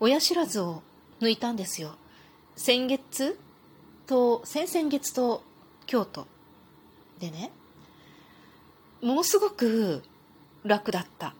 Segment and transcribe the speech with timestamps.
[0.00, 0.82] 親知らずを
[1.20, 1.94] 抜いたんですよ。
[2.56, 3.38] 先月
[4.06, 5.42] と、先々月と
[5.86, 6.26] 京都
[7.18, 7.50] でね、
[9.02, 10.02] ものすごく
[10.64, 11.34] 楽だった。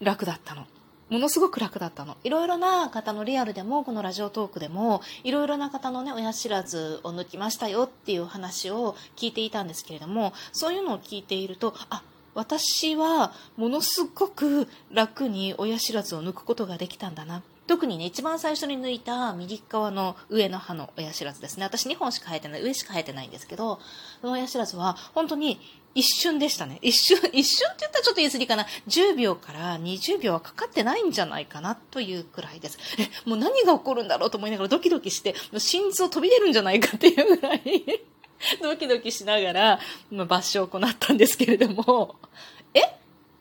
[0.00, 0.66] 楽だったの。
[1.10, 2.16] ものすごく楽だったの。
[2.24, 12.02] いろいろな方のリアルでも、このラジオトークでも、いろいろな方のね、親知らずを抜きましたよっていう話を聞いていたんですけれども、そういうのを聞いていると、あ、
[12.34, 17.42] 私はものすごく楽に親知らずを抜くことができたんだな。
[17.66, 21.64] 特にね、一番最初に抜いた右側の上の歯の親知らずですね。
[21.64, 23.80] 私2本しか生えてない、上しか生えてないんですけど、
[24.20, 25.60] その親知らずは本当に
[25.94, 26.78] 一瞬でしたね。
[26.82, 28.66] 一瞬、 一瞬って言ったらちょっと言い過ぎかな。
[28.88, 32.78] 10秒から20秒はかかってないんじゃないかなというくらいです。
[32.98, 37.60] え、もう何が起こるんだろうと思いながらドキドキして、心臓飛び出るんじゃないかっていうぐらい
[38.60, 42.16] ドキドキしながら、まあ、抜傷を行ったんですけれども、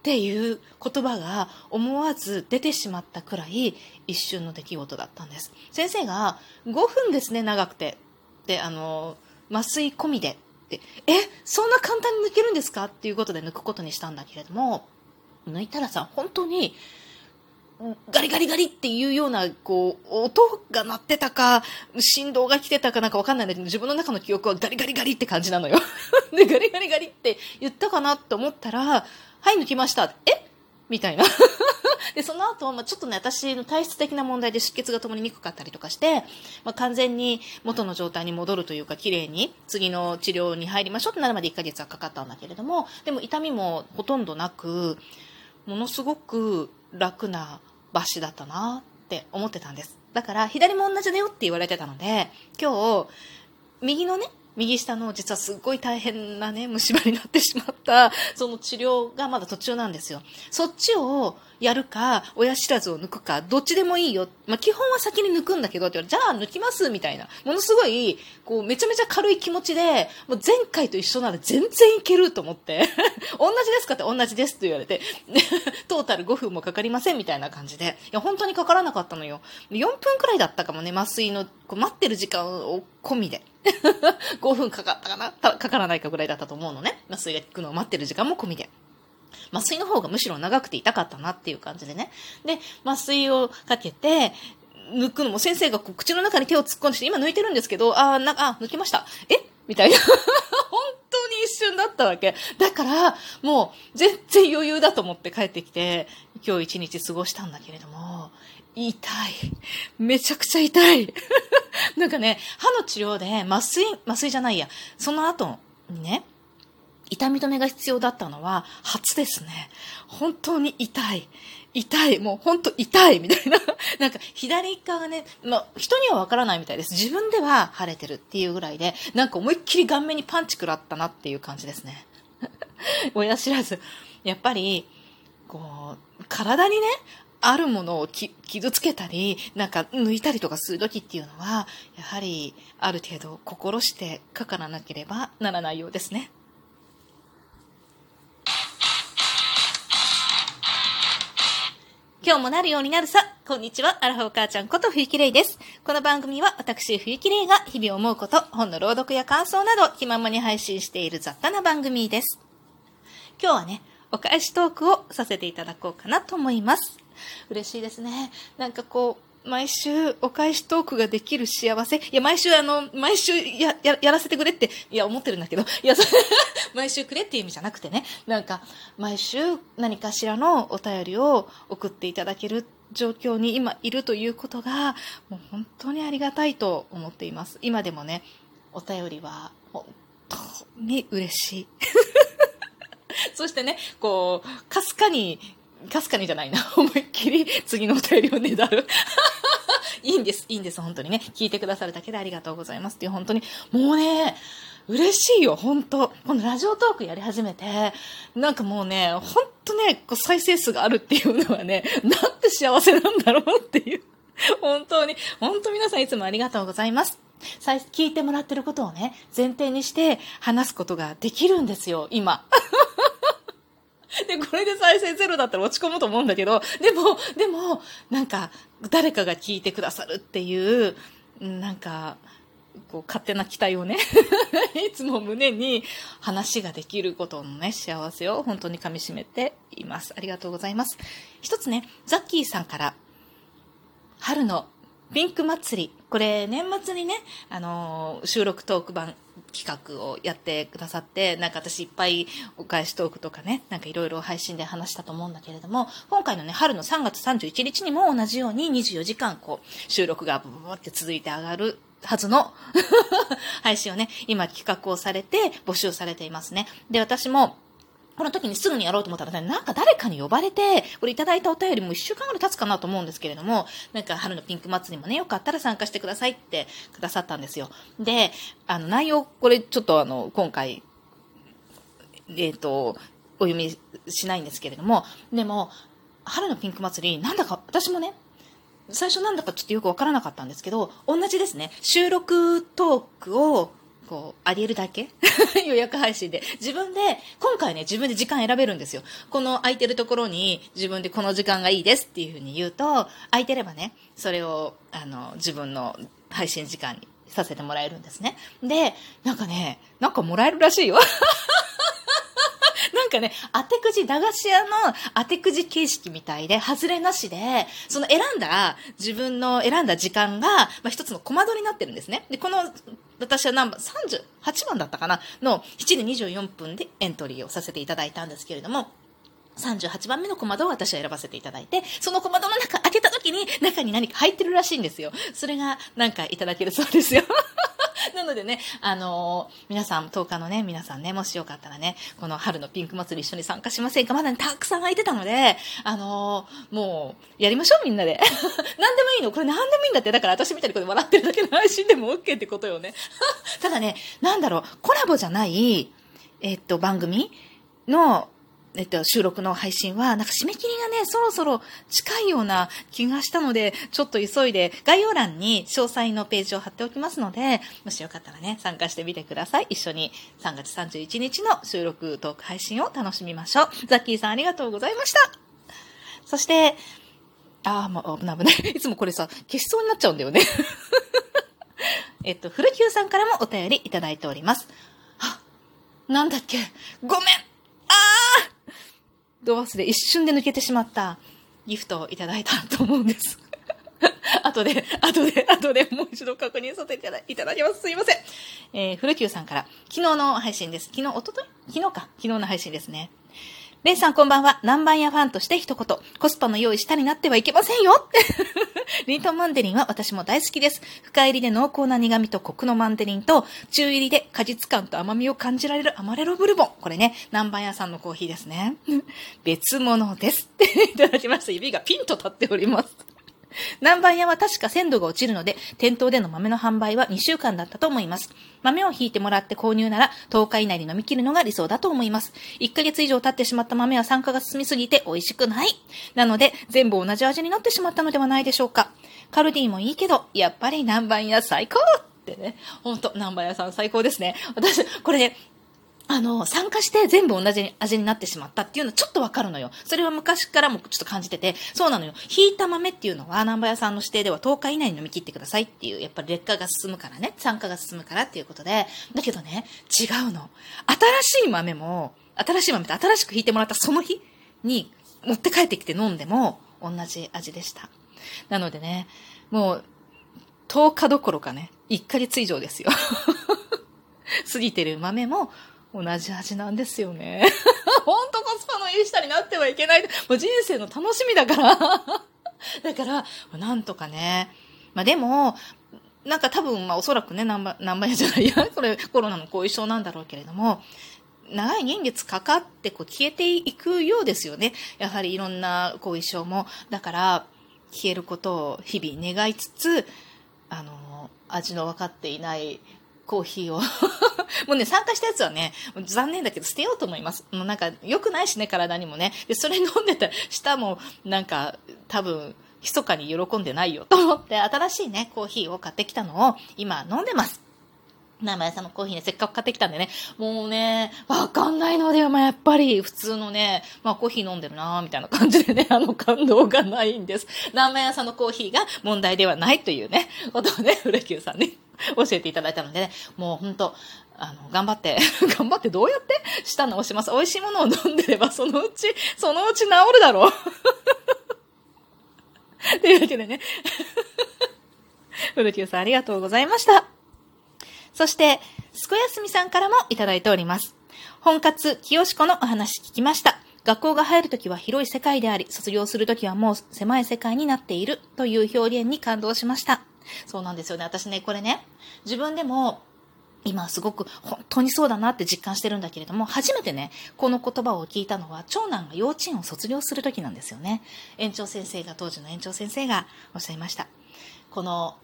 [0.01, 3.75] っていう言葉が思わず出てしまったくらい
[4.07, 5.51] 一瞬の出来事だったんです。
[5.71, 7.99] 先生が5分ですね、長くて。
[8.47, 9.15] で、あの、
[9.51, 10.35] 麻酔込みでっ
[10.69, 11.13] てえ
[11.45, 12.85] そんな簡単に抜けるんですか？
[12.85, 14.87] っていうことで抜くことにしたんだけれども
[15.47, 16.73] 抜いたらさ本当に
[18.11, 21.63] ガリガリガリっていうような、こう、音が鳴ってたか、
[21.97, 25.79] 振動が来てたかなんかわかんないんだけど、自分の中の記憶はガリガリガリって感じなのよ。
[26.31, 29.05] で、ガリガリガリって言ったかなって思ったら、
[29.41, 30.13] はい、抜きました。
[30.25, 30.47] え？
[30.87, 31.23] みたいな。
[32.15, 36.23] で、その後、まあ、ちょっとね、私の体質的な問題で出血が止まりにくかったりとかして、
[36.63, 44.97] まあ、完全に元の状態に戻るというか、綺麗に次の治療に入りましょうってなるまで1ヶ月はかかったんだけれども、でも痛みもほとんどなく、
[45.65, 47.61] ものすごく楽な
[47.93, 49.97] 抜歯だったなって思ってたんです。
[50.13, 53.07] だから、左も同じだよって言われてたので、今日、
[53.81, 54.27] 右のね、
[54.61, 60.21] 右下の実はすっごい大変なね、虫歯になってしまった、その治療がまだ途中なんですよ。
[60.51, 64.27] そっちをやるか、親知らずを抜くか、どっちでもいいよ。
[64.47, 67.27] まあ、基本は先に抜くんだけど、って言われじゃあ抜きますみたいな。
[67.45, 72.89] ものすごい、こう、めちゃめちゃ軽い気持ちで、もう前回と一緒なら全然いけると思って、
[73.37, 75.01] 同じですかって同じですと言われて、
[75.87, 79.39] トータル5分もかかりませんみたいな感じで、いや、本当にかからなかったのよ。
[79.69, 83.43] 4分くらいだったかもね、麻酔の、こう待ってる時間を込みで。
[84.41, 85.31] 5分かかったかな？
[85.31, 87.03] かからないかぐらいだったと思うのね。
[87.09, 88.69] 麻酔が効くのを待ってる時間も込みで。
[89.51, 92.11] 麻酔の方がむしろ長くて痛かったなっていう感じでね。
[92.45, 94.33] で、麻酔をかけて、
[94.93, 99.05] 抜くのも先生がこう口の中に手を突っ込んでして、今抜いてるんですけど、あなあ、抜きました。
[99.29, 99.45] え？
[99.67, 99.97] みたいな。
[100.69, 102.35] 本当に一瞬だったわけ。
[102.57, 106.07] だから、もう全然余裕だと思って帰ってきて、
[106.45, 108.31] 今日一日過ごしたんだけれども、
[108.75, 108.97] 痛
[109.27, 109.51] い。
[109.99, 111.13] めちゃくちゃ痛い。
[111.97, 115.59] なんかね、歯の治療で麻酔、麻酔じゃないや、その後
[115.89, 116.23] にね、
[117.11, 119.69] 痛み止めが必要だったのは初ですね。
[120.07, 121.27] 本当に痛い。
[121.73, 122.19] 痛い。
[122.19, 123.59] もう本当痛いみたいな。
[123.99, 126.93] なんか左側がね、まあ人にはわからないみたいです。
[126.93, 132.07] 自分では腫れてるっていうぐらいで、なんか思いっきり顔面にパンチ食らったなっていう感じですね。
[133.13, 133.79] 親知らず。
[134.23, 134.87] やっぱり、
[135.49, 136.87] こう、体にね、
[137.41, 141.67] あるものを傷つけたり、なんか抜いたりとかするときっていうのは、
[141.97, 146.31] やはりある程度心してかからなければならないようですね。
[152.23, 153.19] 今日もなるようになるさ。
[153.47, 153.97] こんにちは。
[154.05, 155.57] アラフォー母ちゃんこと冬木玲です。
[155.83, 162.39] この番組は私冬木玲が日々思うこと、本の朗読や感想など気ままに配信している雑多な番組です。
[163.41, 166.99] 今日はね、お返しトークをさせていただこうかなと思います。
[167.49, 168.31] 嬉しいですね。
[168.59, 171.97] なんかこう、毎週お返しトークができる幸せ。
[171.97, 175.95] いや、毎週あの、毎週や、や、やらせてくれって、いや、思ってるんだけど、いや、
[176.75, 178.61] 毎週くれっていう意味じゃなくてね、なんか、
[178.97, 179.39] 毎週
[179.77, 184.95] 何かしらのお便りを送っていただける状況に今いるということが、
[185.29, 187.57] もう本当にありがたいと思っています。
[187.61, 188.23] 今でもね、
[188.73, 189.85] お便りは本
[190.29, 190.37] 当
[190.77, 191.67] に嬉しい。
[193.33, 195.39] そしてね、こう、かすかに
[195.89, 196.59] かすかにじゃないな。
[196.75, 198.85] 思いっきり次のお便りをねだる。
[200.03, 201.21] いいんです、いいんです、本当にね。
[201.33, 204.35] 聞いてくださるだけでありがとうございますっていう、本当に、もうね、
[204.87, 207.93] 嬉しいよ、本当このラジオトークやり始めて、
[208.35, 214.01] なんかもうね、本当ね、こう再生数があるっていうのはね、なんて幸せなんだろうっていう。
[214.59, 217.19] 本当に、本当皆さんいつもありがとうございます。
[217.91, 222.43] 聞いてもらってることをね、前提にして話すことができるんですよ、今。
[224.27, 228.51] で、これで再生ゼロだったら落ち込むと思うんだけど、でも、でも、なんか、
[228.89, 230.95] 誰かが聞いてくださるっていう、
[231.39, 232.17] なんか、
[232.89, 233.97] こう、勝手な期待をね
[234.87, 235.83] いつも胸に
[236.21, 240.13] 話ができることのね、幸せを本当に噛み締めています。
[240.15, 240.97] ありがとうございます。
[241.41, 242.95] 一つね、ザッキーさんから、
[244.19, 244.67] 春の
[245.13, 245.95] ピンク祭り。
[246.09, 247.15] これ、年末にね、
[247.49, 249.13] あのー、収録トーク版
[249.53, 252.27] 企画をやってくださって、なんか私いっぱい
[252.57, 262.53] お返しトークとかね、なんかいろいろ配信で話したと思うんだけれども、今回のね、春の3月31日にも同じように24時間こう、収録がブブブって続いて上がるはずの
[263.63, 266.67] 配信をね、今企画をされて募集されていますね。
[266.89, 267.57] で、私も、
[268.17, 277.69] この時にすぐにやろうと思ったらね、なんか誰かに呼ばれて、これいただいたお便りも一週間ぐらい経つかなと思うんですけれども、なんか春のピンク祭りもね、よかったら参加してくださいってくださったんですよ。
[277.99, 278.31] で、
[278.67, 280.83] あの内容、これちょっとあの、今回、
[282.29, 282.97] えっ、ー、と、
[283.39, 283.75] お読み
[284.07, 285.03] しないんですけれども、
[285.33, 285.71] でも、
[286.23, 288.13] 春のピンク祭り、なんだか私もね、
[288.89, 293.71] 最初なんだかちょっとよくわからなかったんですけど、同じですね、収録トークを
[294.11, 295.07] こう、ありえるだけ？
[295.65, 296.43] 予約配信で。
[296.59, 296.99] 自分で、
[297.39, 299.03] 今回ね、自分で時間選べるんですよ。
[299.29, 305.97] この空いてるところに自分でこの時間がいいですっていうふうに言うと、空いてればね、それを、あの、自分の
[306.29, 308.35] 配信時間にさせてもらえるんですね。
[308.61, 308.93] で、
[309.23, 310.99] なんかね、なんかもらえるらしいよ。
[312.93, 314.69] なんかね、当てくじ、駄菓子屋の
[315.15, 322.25] 当てくじ形式みたいで、外れなしで、その選んだ、自分の選んだ時間が、まあ、一つの小窓になってるんですね。
[322.29, 322.63] で、この、
[323.21, 325.21] 私は何番、38番だったかな？
[325.41, 328.87] の7時24分でエントリーをさせていただいたんですけれども、
[329.57, 335.11] 38番目の小窓を私は選ばせていただいて、その小窓の中開けた時に中に何か入ってるらしいんですよ。
[335.33, 337.23] それがなんかいただけるそうですよ。
[338.21, 344.13] なのでね、あのー、皆さん、10日のね、皆さんね、もしよかったらね、この春のピンク祭り一緒に参加しませんか？
[344.13, 348.19] まだね、たくさん空いてたので、あのー、もう、やりましょう、みんなで。
[348.77, 350.11] 何でもいいのこれ何でもいいんだって。
[350.11, 352.93] だから私みたいにこれ笑ってるだけの配信でも OK ってことよね。
[353.59, 355.91] ただね、なんだろう、コラボじゃない、
[356.41, 357.31] えっと、番組
[357.87, 358.29] の、
[358.73, 369.67] えっと、収録の配信は、なんか締め切りがね、そろそろ近いような気がしたので、ちょっと急いで、概要欄に詳細のページを貼っておきますので、もしよかったらね、参加してみてください。
[369.69, 373.69] 一緒に3月31日の収録トーク配信を楽しみましょう。
[373.87, 375.19] ザッキーさんありがとうございました。
[376.25, 376.77] そして、
[377.63, 378.55] ああ、もう危ない危ない。
[378.71, 380.41] いつもこれさ、消しそうになっちゃうんだよね。
[382.23, 384.67] えっと、古久さんからもお便りいただいております。
[385.19, 385.41] あ、
[386.07, 386.57] なんだっけ？
[387.03, 387.50] ごめん
[389.43, 391.17] ド忘れ、一瞬で抜けてしまった
[391.67, 393.39] ギフトをいただいたと思うんです。
[394.43, 397.81] 後で、後で、後でもう一度確認させていただきます。
[397.81, 398.17] すいません。
[398.73, 400.85] えー、古久さんから、昨日の配信です。
[400.85, 401.45] 昨日、おととい？
[401.67, 402.01] 昨日か。
[402.17, 403.11] 昨日の配信ですね。
[403.83, 404.59] レイさんこんばんは。
[404.61, 405.97] 南蛮屋ファンとして一言。
[406.19, 408.07] コスパの用意したになってはいけませんよ
[409.07, 410.83] リントンマンデリンは私も大好きです。
[411.01, 416.69] 深入りで濃厚な苦味とコクのマンデリンと、中入りで果実感と甘みを感じられるアマレロブルボン。
[416.79, 418.75] これね、南蛮屋さんのコーヒーですね。
[419.43, 420.43] 別物です。
[420.43, 421.51] っ ていただきました。
[421.51, 423.10] 指がピンと立っております。
[423.81, 428.29] 南蛮屋は確か鮮度が落ちるので、店頭での豆の販売は2週間だったと思います。
[428.61, 432.31] 豆を引いてもらって購入なら10日以内に飲み切るのが理想だと思います。
[432.59, 435.69] 1ヶ月以上経ってしまった豆は酸化が進みすぎて美味しくない。
[436.13, 438.91] なので、全部同じ味になってしまったのではないでしょうか。
[439.31, 442.57] カルディもいいけど、やっぱり南蛮屋最高ってね。
[442.83, 444.35] ほんと、南蛮屋さん最高ですね。
[444.55, 445.35] 私、これね、
[446.13, 449.71] あの、参加して全部同じ味になってしまったっていうのはちょっとわかるのよ。
[449.85, 452.13] それは昔からもちょっと感じてて、そうなのよ。
[452.35, 460.49] 引いた豆っていうのは、南波屋さんの指定では10日以内に飲み切ってくださいっていう、やっぱり劣化が進むからね、酸化が進むからっていうことで、だけどね、違うの。
[461.21, 464.21] 新しい豆も、新しい豆って新しく引いてもらったその日
[464.65, 464.91] に
[465.23, 467.89] 持って帰ってきて飲んでも同じ味でした。
[468.49, 469.07] なのでね、
[469.49, 469.83] もう、
[470.67, 472.89] 10日どころかね、1ヶ月以上ですよ。
[474.51, 475.51] 過ぎてる豆も
[475.93, 477.45] 同じ味なんですよね。
[478.05, 480.03] ほんとコスパのいい下になってはいけない。
[480.03, 481.75] もう人生の楽しみだから。
[482.83, 483.25] だから、
[483.57, 484.49] なんとかね。
[484.93, 485.57] まあでも、
[486.23, 490.81] なんか多分、まあおそらくね、何倍やじゃないや、 これコロナの後遺症なんだろうけれども、
[491.49, 494.73] 長い年月かかってこう消えていくようですよね。
[494.97, 496.67] やはりいろんな後遺症も。
[496.89, 497.45] だから、
[497.91, 500.07] 消えることを日々願いつつ、
[500.69, 502.79] あの、味の分かっていない
[503.31, 503.79] コーヒーを
[504.67, 505.71] もうね、参加したやつはね、
[506.03, 507.45] 残念だけど捨てようと思います。
[507.53, 509.31] もうなんか、良くないしね、体にもね。
[509.47, 511.77] で、それ飲んでた舌も、なんか、
[512.09, 517.61] 多分、密かに喜んでないよと思って、新しいね、コーヒーを買ってきたのを、今飲んでます。
[518.41, 527.47] 生屋さんのコーヒーね、せっかく買ってきたんでね、もうね、わかんないのでは、まあ、やっぱり普通のね、まあコーヒー飲んでるなーみたいな感じでね、 あの感動がないんです。
[527.73, 531.77] 生屋さんのコーヒーが問題ではないというね、ことをね、 フレキューさんに
[532.15, 533.95] 教えていただいたのでね、もうほんと、
[534.37, 535.17] あの、頑張って、
[535.57, 537.31] 頑張ってどうやって舌直します？
[537.31, 540.51] 美味しいものを飲んでれば、そのうち、そのうち治るだろう。
[542.99, 543.59] というわけでね。
[545.55, 547.05] 古木さんありがとうございました。
[548.13, 548.59] そして、
[548.93, 550.95] すこやすみさんからもいただいております。
[551.39, 553.59] 本活清子のお話聞きました。
[553.83, 560.01] 学校が入るときは広い世界であり、卒業するときはもう狭い世界になっているという表現に感動しました。
[560.45, 561.03] そうなんですよね。
[561.03, 561.85] 私ね、これね、
[562.25, 563.01] 自分でも
[563.63, 571.01] 今すごく本当にそうだなって実感してるんだけれども、初めてね、この言葉を聞いたのは、長男が幼稚園を卒業する時なんですよね。
[571.37, 574.07] 園長先生が、当時の園長先生がおっしゃいました。
[574.71, 575.15] この、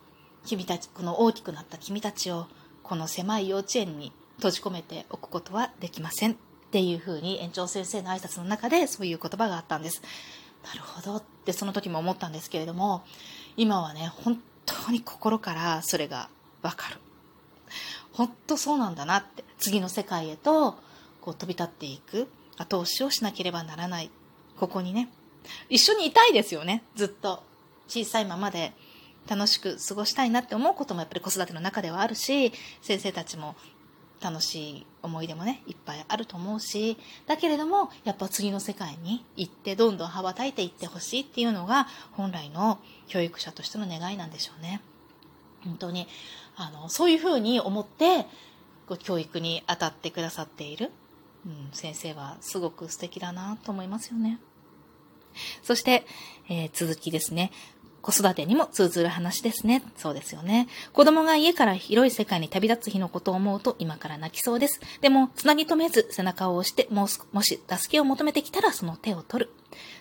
[0.45, 2.47] 君たち、この大きくなった君たちを、
[2.83, 6.35] この狭い幼稚園に閉じ込めておくことはできませんっ
[6.71, 10.01] ていうふうに園長先生の挨拶の中でそういう言葉があったんです。
[10.63, 13.03] なるほどってその時も思ったんですけれども、
[13.57, 14.41] 今はね、本
[14.86, 16.29] 当に心からそれが
[16.62, 16.98] わかる。
[18.13, 20.77] 本当そうなんだなって、次の世界へと
[21.22, 24.10] こう飛び立っていく後押しをしなければならない。
[24.57, 25.10] ここにね、
[25.69, 27.43] 一緒にいたいですよね、ずっと。
[27.88, 28.74] 小さいままで
[29.29, 33.55] 楽しく過ごしたいなって思うこともやっぱり子育ての中ではあるし、先生たちも
[34.19, 44.81] 楽しい思い出もね、いっぱいあると思うし、だけれども、やっぱ次の世界に行って、どんどん羽ばたいていってほしいっていうのが、本来の教育者としての願いなんでしょうね。
[45.63, 46.07] 本当に、
[46.55, 48.27] あの、そういうふうに思って、
[48.99, 50.91] 教育に当たってくださっている、
[51.45, 54.39] うん、先生はすごく素敵だなと思いますよね。
[55.61, 56.05] そして、
[56.49, 57.51] えー、続きですね。
[58.07, 59.83] 子育てにも通ずる話ですね。
[59.97, 60.69] そうですよね。
[60.93, 64.79] 子供が家から広い世界に旅立つ日のことを思うと今から泣きそうです。
[65.01, 69.51] でも、つなぎ止めず背中を押して、もし、もし助けを求めてきたらその手を取る。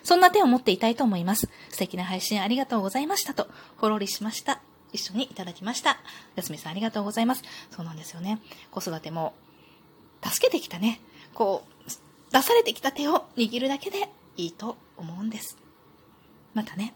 [0.03, 1.49] そんな手を持っていたいと思います。
[1.67, 4.61] 素敵な配信ありがとうございましたと、ほろりしました。
[4.93, 5.99] 一緒にいただきました。
[6.37, 7.43] やすみさんありがとうございます。
[7.71, 8.39] そうなんですよね。
[8.71, 9.33] 子育ても、
[10.23, 11.01] 助けてきたね、
[11.33, 11.91] こう、
[12.31, 15.57] 出されてきた手を握るだけでいいと思うんです。
[16.53, 16.93] またね。